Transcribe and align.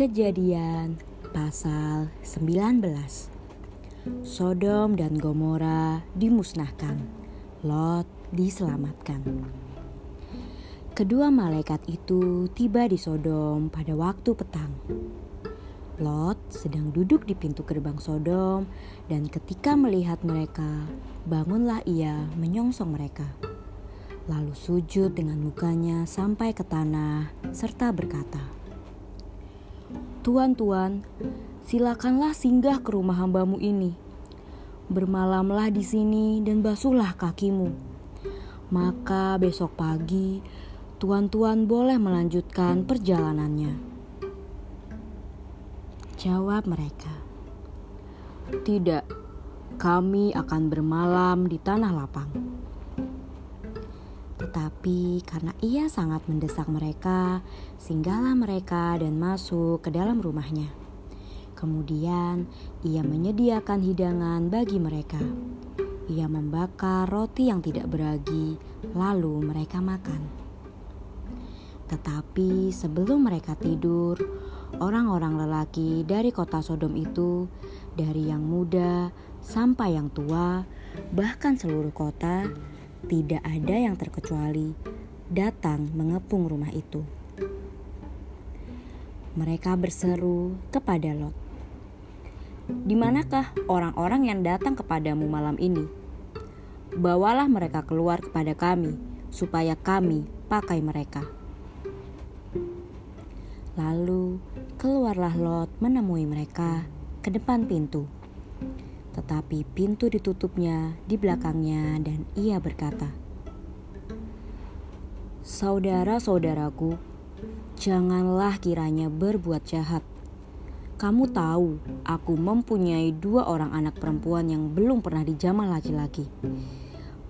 Kejadian 0.00 0.96
pasal 1.28 2.08
19 2.24 2.80
Sodom 4.24 4.96
dan 4.96 5.12
Gomora 5.20 6.00
dimusnahkan 6.16 7.04
Lot 7.60 8.08
diselamatkan. 8.32 9.20
Kedua 10.96 11.28
malaikat 11.28 11.84
itu 11.84 12.48
tiba 12.56 12.88
di 12.88 12.96
Sodom 12.96 13.68
pada 13.68 13.92
waktu 13.92 14.32
petang. 14.32 14.72
Lot 16.00 16.40
sedang 16.48 16.96
duduk 16.96 17.28
di 17.28 17.36
pintu 17.36 17.68
gerbang 17.68 18.00
Sodom 18.00 18.72
dan 19.04 19.28
ketika 19.28 19.76
melihat 19.76 20.24
mereka 20.24 20.88
bangunlah 21.28 21.84
ia 21.84 22.24
menyongsong 22.40 22.96
mereka. 22.96 23.28
Lalu 24.32 24.56
sujud 24.56 25.12
dengan 25.12 25.44
mukanya 25.44 26.08
sampai 26.08 26.56
ke 26.56 26.64
tanah 26.64 27.52
serta 27.52 27.92
berkata 27.92 28.59
Tuan-tuan, 30.20 31.00
silakanlah 31.64 32.36
singgah 32.36 32.84
ke 32.84 32.92
rumah 32.92 33.16
hambamu 33.24 33.56
ini. 33.56 33.96
Bermalamlah 34.92 35.72
di 35.72 35.80
sini 35.80 36.44
dan 36.44 36.60
basuhlah 36.60 37.16
kakimu. 37.16 37.72
Maka 38.68 39.40
besok 39.40 39.80
pagi, 39.80 40.44
tuan-tuan 41.00 41.64
boleh 41.64 41.96
melanjutkan 41.96 42.84
perjalanannya. 42.84 43.80
Jawab 46.20 46.68
mereka, 46.68 47.16
"Tidak, 48.60 49.04
kami 49.80 50.36
akan 50.36 50.62
bermalam 50.68 51.48
di 51.48 51.56
tanah 51.56 51.96
lapang." 51.96 52.59
Tetapi 54.50 55.22
karena 55.22 55.54
ia 55.62 55.86
sangat 55.86 56.26
mendesak 56.26 56.66
mereka, 56.66 57.38
singgahlah 57.78 58.34
mereka 58.34 58.98
dan 58.98 59.14
masuk 59.14 59.78
ke 59.78 59.94
dalam 59.94 60.18
rumahnya. 60.18 60.74
Kemudian 61.54 62.50
ia 62.82 63.06
menyediakan 63.06 63.78
hidangan 63.78 64.50
bagi 64.50 64.82
mereka. 64.82 65.22
Ia 66.10 66.26
membakar 66.26 67.06
roti 67.06 67.46
yang 67.46 67.62
tidak 67.62 67.94
beragi, 67.94 68.58
lalu 68.90 69.38
mereka 69.38 69.78
makan. 69.78 70.18
Tetapi 71.86 72.74
sebelum 72.74 73.30
mereka 73.30 73.54
tidur, 73.54 74.18
orang-orang 74.82 75.46
lelaki 75.46 76.02
dari 76.02 76.34
kota 76.34 76.58
Sodom 76.58 76.98
itu, 76.98 77.46
dari 77.94 78.34
yang 78.34 78.42
muda 78.42 79.14
sampai 79.38 79.94
yang 79.94 80.10
tua, 80.10 80.66
bahkan 81.14 81.54
seluruh 81.54 81.94
kota, 81.94 82.50
tidak 83.06 83.40
ada 83.40 83.76
yang 83.76 83.96
terkecuali 83.96 84.76
datang 85.30 85.88
mengepung 85.94 86.50
rumah 86.50 86.68
itu. 86.74 87.06
Mereka 89.38 89.78
berseru 89.78 90.58
kepada 90.74 91.14
Lot, 91.14 91.32
"Di 92.66 92.98
manakah 92.98 93.54
orang-orang 93.70 94.26
yang 94.26 94.40
datang 94.42 94.74
kepadamu 94.74 95.30
malam 95.30 95.54
ini? 95.56 95.86
Bawalah 96.90 97.46
mereka 97.46 97.86
keluar 97.86 98.18
kepada 98.18 98.52
kami, 98.58 98.98
supaya 99.30 99.78
kami 99.78 100.26
pakai 100.50 100.82
mereka." 100.82 101.24
Lalu 103.78 104.42
keluarlah 104.76 105.32
Lot 105.38 105.70
menemui 105.78 106.26
mereka 106.26 106.84
ke 107.22 107.30
depan 107.30 107.64
pintu 107.64 108.19
tetapi 109.10 109.66
pintu 109.74 110.06
ditutupnya 110.06 110.94
di 111.06 111.18
belakangnya 111.18 111.98
dan 111.98 112.22
ia 112.38 112.62
berkata, 112.62 113.10
Saudara-saudaraku, 115.40 116.94
janganlah 117.74 118.60
kiranya 118.62 119.10
berbuat 119.10 119.66
jahat. 119.66 120.04
Kamu 121.00 121.32
tahu, 121.32 121.80
aku 122.04 122.36
mempunyai 122.36 123.10
dua 123.10 123.48
orang 123.48 123.72
anak 123.72 123.96
perempuan 123.98 124.52
yang 124.52 124.70
belum 124.70 125.00
pernah 125.00 125.24
dijamah 125.24 125.66
laki-laki. 125.74 126.28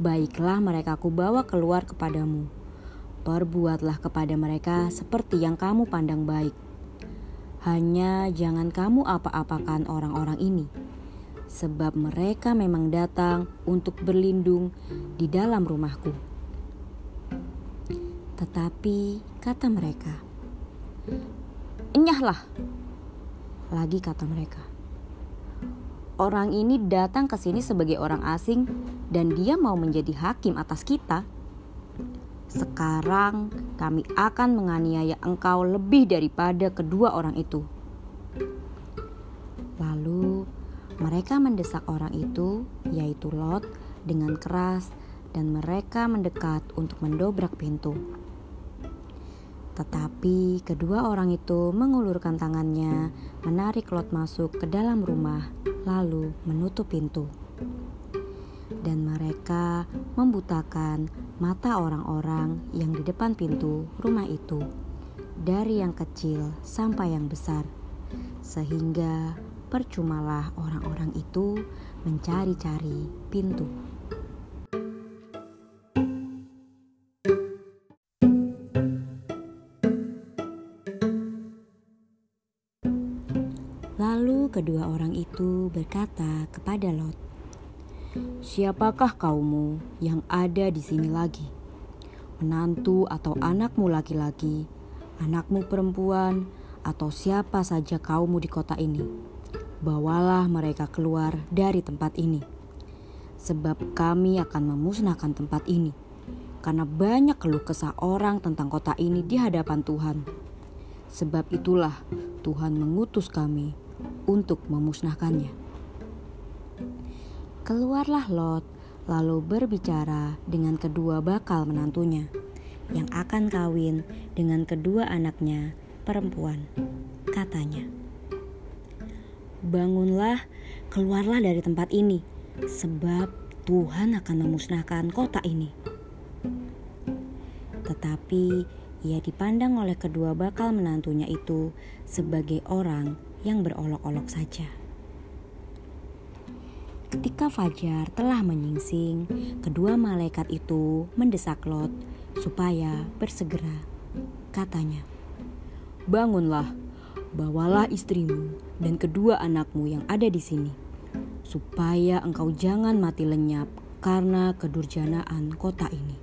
Baiklah 0.03 0.59
mereka 0.59 0.99
aku 0.99 1.09
bawa 1.09 1.47
keluar 1.47 1.87
kepadamu. 1.87 2.51
Perbuatlah 3.23 4.03
kepada 4.03 4.35
mereka 4.35 4.91
seperti 4.91 5.41
yang 5.41 5.55
kamu 5.55 5.87
pandang 5.87 6.27
baik. 6.27 6.53
Hanya 7.63 8.29
jangan 8.35 8.75
kamu 8.75 9.07
apa-apakan 9.07 9.87
orang-orang 9.87 10.41
ini 10.43 10.90
sebab 11.51 11.99
mereka 11.99 12.55
memang 12.55 12.95
datang 12.95 13.51
untuk 13.67 13.99
berlindung 14.07 14.71
di 15.19 15.27
dalam 15.27 15.67
rumahku. 15.67 16.15
Tetapi 18.39 18.99
kata 19.43 19.67
mereka, 19.67 20.15
"Enyahlah." 21.91 22.47
Lagi 23.75 23.99
kata 23.99 24.25
mereka, 24.31 24.63
"Orang 26.23 26.55
ini 26.55 26.79
datang 26.79 27.27
ke 27.27 27.35
sini 27.35 27.61
sebagai 27.61 27.99
orang 27.99 28.23
asing 28.23 28.71
dan 29.11 29.35
dia 29.35 29.59
mau 29.59 29.75
menjadi 29.75 30.15
hakim 30.15 30.55
atas 30.55 30.87
kita." 30.87 31.27
Sekarang 32.51 33.51
kami 33.79 34.03
akan 34.19 34.59
menganiaya 34.59 35.19
engkau 35.23 35.63
lebih 35.63 36.11
daripada 36.11 36.71
kedua 36.71 37.15
orang 37.15 37.39
itu. 37.39 37.63
Lalu 39.79 40.60
mereka 41.01 41.41
mendesak 41.41 41.89
orang 41.89 42.13
itu, 42.13 42.69
yaitu 42.93 43.33
Lot, 43.33 43.65
dengan 44.05 44.37
keras, 44.37 44.93
dan 45.33 45.49
mereka 45.57 46.05
mendekat 46.05 46.61
untuk 46.77 47.01
mendobrak 47.01 47.57
pintu. 47.57 47.97
Tetapi 49.81 50.61
kedua 50.61 51.09
orang 51.09 51.33
itu 51.33 51.73
mengulurkan 51.73 52.37
tangannya, 52.37 53.09
menarik 53.49 53.89
Lot 53.89 54.13
masuk 54.13 54.61
ke 54.61 54.69
dalam 54.69 55.01
rumah, 55.01 55.49
lalu 55.89 56.37
menutup 56.45 56.93
pintu. 56.93 57.33
Dan 58.85 59.09
mereka 59.09 59.89
membutakan 60.21 61.09
mata 61.41 61.81
orang-orang 61.81 62.61
yang 62.77 62.93
di 62.93 63.01
depan 63.01 63.33
pintu 63.33 63.89
rumah 64.05 64.29
itu, 64.29 64.61
dari 65.41 65.81
yang 65.81 65.97
kecil 65.97 66.53
sampai 66.61 67.17
yang 67.17 67.25
besar, 67.25 67.65
sehingga 68.45 69.33
percumalah 69.71 70.51
orang-orang 70.59 71.15
itu 71.15 71.55
mencari-cari 72.03 73.07
pintu. 73.31 73.71
Lalu 83.95 84.51
kedua 84.51 84.91
orang 84.91 85.15
itu 85.15 85.71
berkata 85.71 86.51
kepada 86.51 86.91
Lot, 86.91 87.15
"Siapakah 88.43 89.15
kaumu 89.15 89.79
yang 90.03 90.27
ada 90.27 90.67
di 90.67 90.83
sini 90.83 91.07
lagi? 91.07 91.47
Menantu 92.43 93.07
atau 93.07 93.39
anakmu 93.39 93.87
laki-laki, 93.87 94.67
anakmu 95.23 95.69
perempuan, 95.71 96.49
atau 96.81 97.13
siapa 97.13 97.63
saja 97.63 98.01
kaumu 98.03 98.41
di 98.41 98.49
kota 98.51 98.75
ini?" 98.81 99.30
Bawalah 99.81 100.45
mereka 100.47 100.85
keluar 100.89 101.37
dari 101.49 101.81
tempat 101.81 102.17
ini. 102.21 102.45
Sebab 103.41 103.97
kami 103.97 104.37
akan 104.37 104.77
memusnahkan 104.77 105.33
tempat 105.33 105.65
ini. 105.65 105.97
Karena 106.61 106.85
banyak 106.85 107.41
keluh 107.41 107.65
kesah 107.65 107.97
orang 108.05 108.45
tentang 108.45 108.69
kota 108.69 108.93
ini 109.01 109.25
di 109.25 109.41
hadapan 109.41 109.81
Tuhan. 109.81 110.29
Sebab 111.09 111.49
itulah 111.49 112.05
Tuhan 112.45 112.77
mengutus 112.77 113.33
kami 113.33 113.73
untuk 114.29 114.61
memusnahkannya. 114.69 115.51
Keluarlah 117.65 118.29
Lot 118.29 118.65
lalu 119.09 119.41
berbicara 119.41 120.37
dengan 120.45 120.77
kedua 120.77 121.25
bakal 121.25 121.65
menantunya 121.65 122.29
yang 122.93 123.09
akan 123.11 123.49
kawin 123.49 124.03
dengan 124.37 124.69
kedua 124.69 125.09
anaknya 125.09 125.73
perempuan. 126.05 126.67
Katanya, 127.31 127.87
Bangunlah, 129.61 130.49
keluarlah 130.89 131.37
dari 131.37 131.61
tempat 131.61 131.93
ini, 131.93 132.25
sebab 132.65 133.29
Tuhan 133.69 134.17
akan 134.17 134.37
memusnahkan 134.41 135.13
kota 135.13 135.45
ini. 135.45 135.69
Tetapi 137.85 138.45
ia 139.05 139.21
dipandang 139.21 139.77
oleh 139.77 140.01
kedua 140.01 140.33
bakal 140.33 140.73
menantunya 140.73 141.29
itu 141.29 141.77
sebagai 142.09 142.65
orang 142.73 143.21
yang 143.45 143.61
berolok-olok 143.61 144.33
saja. 144.33 144.65
Ketika 147.13 147.53
fajar 147.53 148.09
telah 148.17 148.41
menyingsing, 148.41 149.29
kedua 149.61 150.01
malaikat 150.01 150.49
itu 150.49 151.05
mendesak 151.21 151.69
Lot 151.69 151.93
supaya 152.41 153.05
bersegera. 153.21 153.85
Katanya, 154.57 155.05
"Bangunlah, 156.09 156.80
bawalah 157.31 157.87
istrimu 157.91 158.59
dan 158.83 158.99
kedua 158.99 159.39
anakmu 159.39 159.87
yang 159.87 160.05
ada 160.11 160.27
di 160.27 160.43
sini, 160.43 160.73
supaya 161.47 162.19
engkau 162.23 162.51
jangan 162.51 162.99
mati 162.99 163.23
lenyap 163.23 163.71
karena 164.03 164.57
kedurjanaan 164.59 165.55
kota 165.55 165.87
ini. 165.93 166.17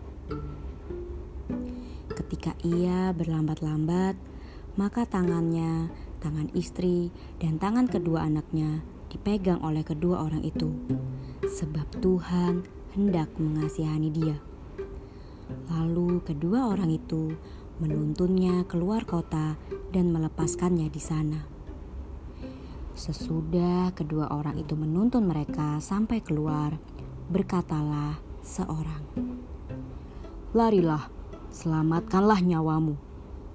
Ketika 2.11 2.51
ia 2.65 3.15
berlambat-lambat, 3.15 4.19
maka 4.75 5.07
tangannya 5.07 5.87
tangan 6.19 6.51
istri 6.51 7.13
dan 7.39 7.55
tangan 7.55 7.87
kedua 7.87 8.27
anaknya 8.27 8.83
dipegang 9.07 9.63
oleh 9.63 9.87
kedua 9.87 10.27
orang 10.27 10.43
itu, 10.43 10.75
sebab 11.45 11.87
Tuhan 12.03 12.67
hendak 12.97 13.31
mengasihani 13.39 14.11
dia. 14.11 14.37
Lalu 15.71 16.19
kedua 16.27 16.67
orang 16.75 16.91
itu 16.91 17.31
menuntunnya 17.77 18.65
keluar 18.65 19.05
kota 19.05 19.53
dan 19.93 20.09
melepaskannya 20.09 20.89
di 20.89 21.01
sana. 21.01 21.45
Sesudah 22.97 23.93
kedua 23.93 24.33
orang 24.33 24.57
itu 24.57 24.73
menuntun 24.73 25.29
mereka 25.29 25.77
sampai 25.77 26.17
keluar, 26.25 26.73
berkatalah 27.29 28.17
seorang, 28.41 29.05
"Larilah, 30.57 31.05
selamatkanlah 31.53 32.41
nyawamu. 32.41 32.97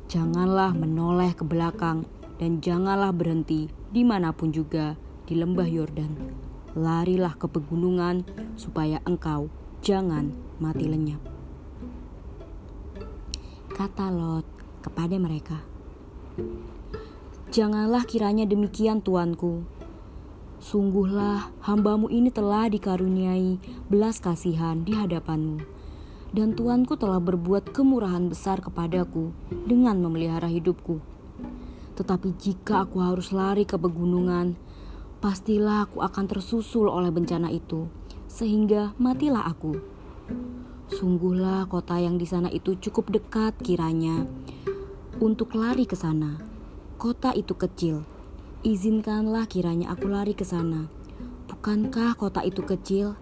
Janganlah 0.07 0.71
menoleh 0.79 1.35
ke 1.35 1.43
belakang, 1.43 2.07
dan 2.39 2.63
janganlah 2.63 3.11
berhenti 3.11 3.67
di 3.91 4.07
mana 4.07 4.31
pun 4.31 4.55
juga 4.55 4.95
di 5.27 5.35
lembah 5.35 5.67
Yordan. 5.67 6.13
Larilah 6.79 7.35
ke 7.35 7.51
pegunungan, 7.51 8.23
supaya 8.55 9.03
engkau 9.03 9.51
jangan 9.83 10.31
mati 10.63 10.87
lenyap." 10.87 11.32
Kata 13.73 14.13
Lot 14.13 14.45
kepada 14.85 15.17
mereka, 15.17 15.65
"Janganlah 17.49 18.05
kiranya 18.05 18.45
demikian, 18.45 19.01
tuanku." 19.01 19.65
Sungguhlah 20.61 21.51
hambamu 21.65 22.13
ini 22.13 22.29
telah 22.29 22.69
dikaruniai 22.69 23.57
belas 23.89 24.21
kasihan 24.21 24.85
di 24.85 24.93
hadapanmu. 24.93 25.65
Dan 26.33 26.57
Tuanku 26.57 26.97
telah 26.97 27.21
berbuat 27.21 27.77
kemurahan 27.77 28.29
besar 28.29 28.65
kepadaku 28.65 29.37
dengan 29.69 30.01
memelihara 30.01 30.49
hidupku. 30.49 31.01
Tetapi 31.97 32.33
jika 32.41 32.89
aku 32.89 33.05
harus 33.05 33.37
lari 33.37 33.69
ke 33.69 33.77
pegunungan, 33.77 34.57
pastilah 35.21 35.89
aku 35.89 36.01
akan 36.01 36.25
tersusul 36.29 36.89
oleh 36.89 37.13
bencana 37.13 37.53
itu, 37.53 37.89
sehingga 38.29 38.97
matilah 38.97 39.45
aku. 39.45 39.77
Sungguhlah 40.93 41.67
kota 41.73 41.97
yang 41.97 42.21
di 42.21 42.29
sana 42.29 42.53
itu 42.53 42.77
cukup 42.77 43.09
dekat 43.09 43.57
kiranya 43.65 44.29
untuk 45.19 45.57
lari 45.57 45.89
ke 45.89 45.97
sana. 45.97 46.37
Kota 47.01 47.35
itu 47.35 47.57
kecil, 47.59 48.07
Izinkanlah 48.63 49.51
kiranya 49.51 49.91
aku 49.91 50.07
lari 50.07 50.39
ke 50.39 50.47
sana. 50.47 50.87
Bukankah 51.51 52.15
kota 52.15 52.47
itu 52.47 52.63
kecil? 52.63 53.19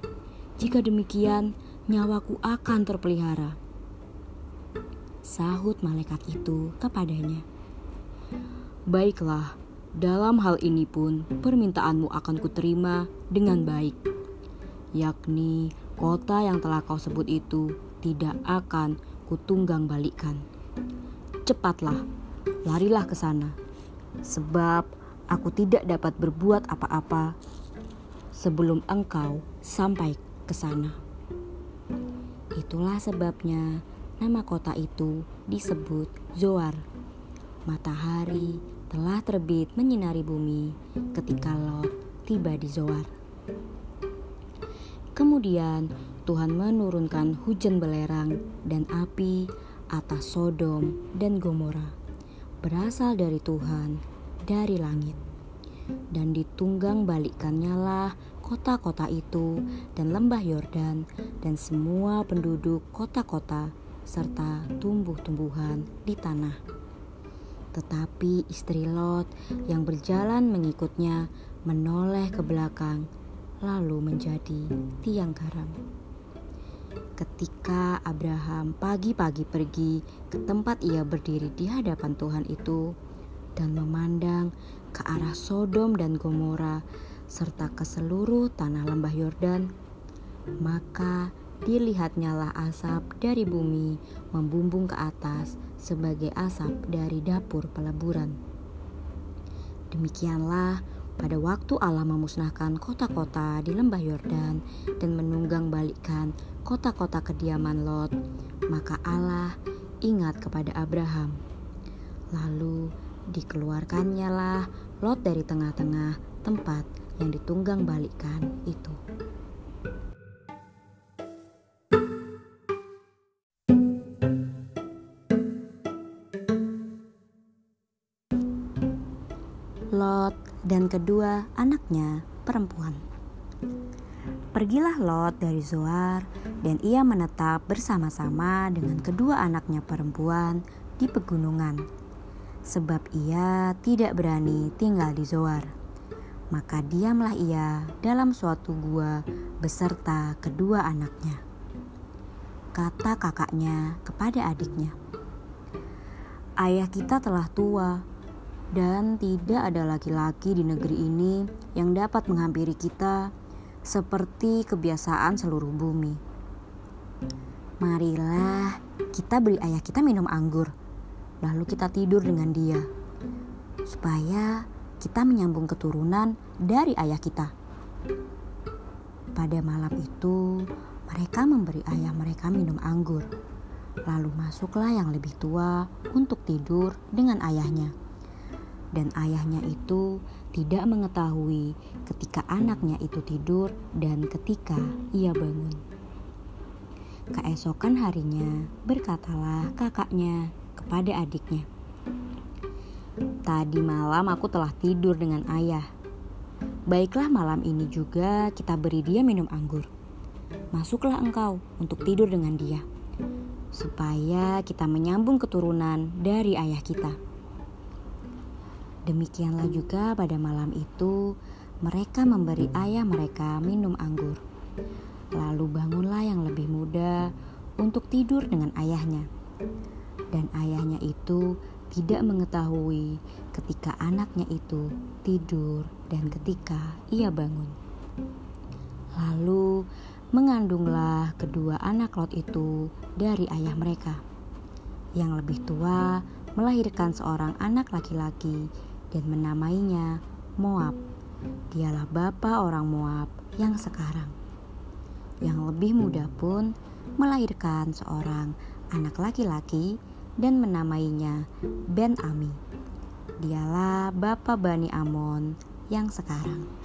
Jika 0.61 0.85
demikian, 0.85 1.57
nyawaku 1.89 2.37
akan 2.45 2.85
terpelihara. 2.85 3.57
Sahut 5.25 5.81
malaikat 5.81 6.21
itu 6.29 6.77
kepadanya. 6.77 7.41
Baiklah, 8.85 9.57
dalam 9.97 10.45
hal 10.45 10.61
ini 10.61 10.85
pun 10.85 11.25
permintaanmu 11.25 12.13
akan 12.13 12.37
kuterima 12.37 13.09
dengan 13.33 13.65
baik. 13.65 13.97
Yakni 14.93 15.73
kota 16.01 16.41
yang 16.41 16.65
telah 16.65 16.81
kau 16.81 16.97
sebut 16.97 17.29
itu 17.29 17.77
tidak 18.01 18.33
akan 18.49 18.97
kutunggang 19.29 19.85
balikan. 19.85 20.41
Cepatlah, 21.45 22.09
larilah 22.65 23.05
ke 23.05 23.13
sana. 23.13 23.53
Sebab 24.25 24.89
aku 25.29 25.53
tidak 25.53 25.85
dapat 25.85 26.17
berbuat 26.17 26.73
apa-apa 26.73 27.37
sebelum 28.33 28.81
engkau 28.89 29.45
sampai 29.61 30.17
ke 30.49 30.57
sana. 30.57 30.97
Itulah 32.57 32.97
sebabnya 32.97 33.85
nama 34.25 34.41
kota 34.41 34.73
itu 34.73 35.21
disebut 35.53 36.09
Zoar. 36.33 36.73
Matahari 37.69 38.57
telah 38.89 39.21
terbit 39.21 39.69
menyinari 39.77 40.25
bumi 40.25 40.73
ketika 41.13 41.53
Lot 41.53 41.93
tiba 42.25 42.57
di 42.57 42.73
Zoar. 42.73 43.05
Kemudian 45.21 45.93
Tuhan 46.25 46.57
menurunkan 46.57 47.45
hujan 47.45 47.77
belerang 47.77 48.41
dan 48.65 48.89
api 48.89 49.45
atas 49.93 50.33
Sodom 50.33 51.13
dan 51.13 51.37
Gomora 51.37 51.93
berasal 52.65 53.21
dari 53.21 53.37
Tuhan 53.37 54.01
dari 54.49 54.81
langit. 54.81 55.13
Dan 56.09 56.33
ditunggang 56.33 57.05
balikkannya 57.05 57.75
lah 57.77 58.17
kota-kota 58.41 59.13
itu 59.13 59.61
dan 59.93 60.09
lembah 60.09 60.41
Yordan 60.41 61.05
dan 61.45 61.61
semua 61.61 62.25
penduduk 62.25 62.81
kota-kota 62.89 63.69
serta 64.09 64.73
tumbuh-tumbuhan 64.81 65.85
di 66.09 66.17
tanah. 66.17 66.57
Tetapi 67.77 68.49
istri 68.49 68.89
Lot 68.89 69.29
yang 69.69 69.85
berjalan 69.85 70.49
mengikutnya 70.49 71.29
menoleh 71.69 72.33
ke 72.33 72.41
belakang 72.41 73.20
lalu 73.61 74.13
menjadi 74.13 74.61
tiang 75.05 75.37
garam. 75.37 75.69
Ketika 77.15 78.01
Abraham 78.03 78.73
pagi-pagi 78.73 79.45
pergi 79.45 80.01
ke 80.33 80.41
tempat 80.43 80.81
ia 80.81 81.05
berdiri 81.05 81.53
di 81.53 81.69
hadapan 81.69 82.17
Tuhan 82.17 82.45
itu, 82.49 82.97
dan 83.55 83.77
memandang 83.77 84.57
ke 84.91 85.05
arah 85.05 85.37
Sodom 85.37 85.95
dan 85.95 86.17
Gomora 86.17 86.81
serta 87.29 87.71
ke 87.71 87.85
seluruh 87.85 88.51
tanah 88.51 88.89
lembah 88.89 89.15
Yordan, 89.15 89.71
maka 90.59 91.31
dilihatnyalah 91.63 92.57
asap 92.57 93.05
dari 93.21 93.45
bumi 93.45 94.01
membumbung 94.33 94.89
ke 94.89 94.97
atas 94.97 95.61
sebagai 95.77 96.33
asap 96.33 96.89
dari 96.89 97.21
dapur 97.21 97.69
peleburan. 97.69 98.33
Demikianlah 99.93 100.81
pada 101.21 101.37
waktu 101.37 101.77
Allah 101.85 102.09
memusnahkan 102.09 102.81
kota-kota 102.81 103.61
di 103.61 103.77
lembah 103.77 104.01
Yordan 104.01 104.65
dan 104.97 105.11
menunggang 105.13 105.69
balikkan 105.69 106.33
kota-kota 106.65 107.21
kediaman 107.21 107.85
Lot, 107.85 108.09
maka 108.73 108.97
Allah 109.05 109.53
ingat 110.01 110.41
kepada 110.41 110.73
Abraham. 110.73 111.37
Lalu 112.33 112.89
dikeluarkannya 113.37 114.29
lah 114.33 114.65
Lot 115.05 115.21
dari 115.21 115.45
tengah-tengah 115.45 116.41
tempat 116.41 116.89
yang 117.21 117.29
ditunggang 117.29 117.85
balikan 117.85 118.65
itu. 118.65 119.30
Lot 129.91 130.39
dan 130.63 130.87
kedua 130.87 131.51
anaknya 131.59 132.23
perempuan. 132.47 132.95
Pergilah 134.55 135.03
Lot 135.03 135.43
dari 135.43 135.59
Zoar, 135.59 136.23
dan 136.63 136.79
ia 136.87 137.03
menetap 137.03 137.67
bersama-sama 137.67 138.71
dengan 138.71 139.03
kedua 139.03 139.43
anaknya 139.43 139.83
perempuan 139.83 140.63
di 140.95 141.11
pegunungan 141.11 142.01
sebab 142.63 143.03
ia 143.17 143.75
tidak 143.83 144.15
berani 144.15 144.71
tinggal 144.79 145.11
di 145.11 145.27
Zoar. 145.27 145.67
Maka 146.55 146.87
diamlah 146.87 147.35
ia 147.35 147.83
dalam 147.99 148.31
suatu 148.31 148.71
gua 148.71 149.27
beserta 149.59 150.39
kedua 150.39 150.87
anaknya. 150.87 151.35
Kata 152.71 153.19
kakaknya 153.19 153.99
kepada 154.07 154.55
adiknya, 154.55 154.95
"Ayah 156.55 156.87
kita 156.87 157.19
telah 157.19 157.51
tua, 157.51 158.07
dan 158.71 159.19
tidak 159.19 159.71
ada 159.71 159.83
laki-laki 159.87 160.55
di 160.55 160.63
negeri 160.63 160.97
ini 160.97 161.47
yang 161.75 161.95
dapat 161.95 162.31
menghampiri 162.31 162.75
kita 162.79 163.35
seperti 163.83 164.63
kebiasaan 164.67 165.39
seluruh 165.39 165.73
bumi. 165.73 166.15
Marilah 167.81 168.79
kita 169.11 169.41
beri 169.41 169.59
ayah 169.59 169.81
kita 169.83 170.05
minum 170.05 170.29
anggur." 170.31 170.81
lalu 171.41 171.65
kita 171.65 171.89
tidur 171.89 172.21
dengan 172.21 172.53
dia, 172.53 172.81
supaya 173.85 174.65
kita 175.01 175.25
menyambung 175.25 175.65
keturunan 175.65 176.37
dari 176.61 176.93
ayah 177.01 177.17
kita. 177.17 177.49
Pada 179.33 179.59
malam 179.65 179.93
itu, 179.97 180.61
mereka 181.09 181.49
memberi 181.49 181.81
ayah 181.89 182.13
mereka 182.13 182.53
minum 182.53 182.77
anggur. 182.85 183.25
Lalu 184.05 184.31
masuklah 184.37 184.93
yang 184.93 185.11
lebih 185.11 185.33
tua 185.41 185.89
untuk 186.13 186.45
tidur 186.45 186.95
dengan 187.09 187.41
ayahnya. 187.41 187.91
Dan 188.91 189.15
ayahnya 189.15 189.63
itu 189.71 190.19
tidak 190.51 190.83
mengetahui 190.83 191.79
ketika 192.11 192.43
anaknya 192.51 192.99
itu 192.99 193.23
tidur 193.23 193.71
dan 193.95 194.27
ketika 194.27 194.79
ia 195.15 195.31
bangun. 195.31 195.71
Keesokan 197.31 197.95
harinya, 198.03 198.67
berkatalah 198.83 199.71
kakaknya 199.79 200.51
kepada 200.75 201.23
adiknya. 201.23 201.63
Tadi 203.47 203.79
malam 203.79 204.27
aku 204.27 204.51
telah 204.51 204.75
tidur 204.83 205.15
dengan 205.15 205.47
ayah. 205.55 205.87
Baiklah 206.91 207.31
malam 207.31 207.63
ini 207.63 207.87
juga 207.87 208.51
kita 208.51 208.75
beri 208.75 209.07
dia 209.07 209.23
minum 209.23 209.47
anggur. 209.55 209.87
Masuklah 210.75 211.23
engkau 211.23 211.63
untuk 211.79 212.03
tidur 212.03 212.27
dengan 212.27 212.59
dia. 212.59 212.83
Supaya 213.71 214.59
kita 214.67 214.91
menyambung 214.91 215.39
keturunan 215.39 216.11
dari 216.19 216.59
ayah 216.59 216.83
kita. 216.83 217.30
Demikianlah 219.09 219.69
juga 219.73 220.13
pada 220.13 220.37
malam 220.37 220.77
itu 220.77 221.33
mereka 221.81 222.29
memberi 222.29 222.69
ayah 222.77 223.09
mereka 223.09 223.57
minum 223.65 223.97
anggur. 223.97 224.37
Lalu 225.33 225.65
bangunlah 225.73 226.21
yang 226.21 226.45
lebih 226.45 226.69
muda 226.69 227.33
untuk 227.81 228.05
tidur 228.13 228.45
dengan 228.45 228.69
ayahnya. 228.77 229.25
Dan 230.29 230.53
ayahnya 230.53 231.01
itu 231.01 231.57
tidak 231.91 232.21
mengetahui 232.23 233.17
ketika 233.57 233.97
anaknya 233.99 234.45
itu 234.53 234.93
tidur 235.25 235.89
dan 236.13 236.29
ketika 236.29 237.01
ia 237.09 237.33
bangun. 237.33 237.67
Lalu 239.17 239.89
mengandunglah 240.31 241.35
kedua 241.41 241.81
anak 241.83 242.15
Lot 242.15 242.37
itu 242.37 242.93
dari 243.17 243.49
ayah 243.49 243.75
mereka. 243.75 244.21
Yang 245.17 245.43
lebih 245.43 245.59
tua 245.67 246.23
melahirkan 246.55 247.11
seorang 247.11 247.59
anak 247.59 247.91
laki-laki 247.91 248.71
dan 249.11 249.25
menamainya 249.27 250.23
Moab. 250.59 250.95
Dialah 251.71 252.07
bapa 252.11 252.63
orang 252.63 252.87
Moab 252.87 253.29
yang 253.57 253.79
sekarang. 253.79 254.29
Yang 255.41 255.73
lebih 255.73 255.93
muda 255.97 256.27
pun 256.37 256.77
melahirkan 257.17 257.93
seorang 257.97 258.53
anak 258.93 259.17
laki-laki 259.17 259.97
dan 260.37 260.61
menamainya 260.61 261.49
Ben 261.89 262.17
Ami. 262.21 262.51
Dialah 263.41 264.13
bapa 264.13 264.57
Bani 264.57 264.93
Amon 264.93 265.57
yang 265.89 266.13
sekarang. 266.13 266.80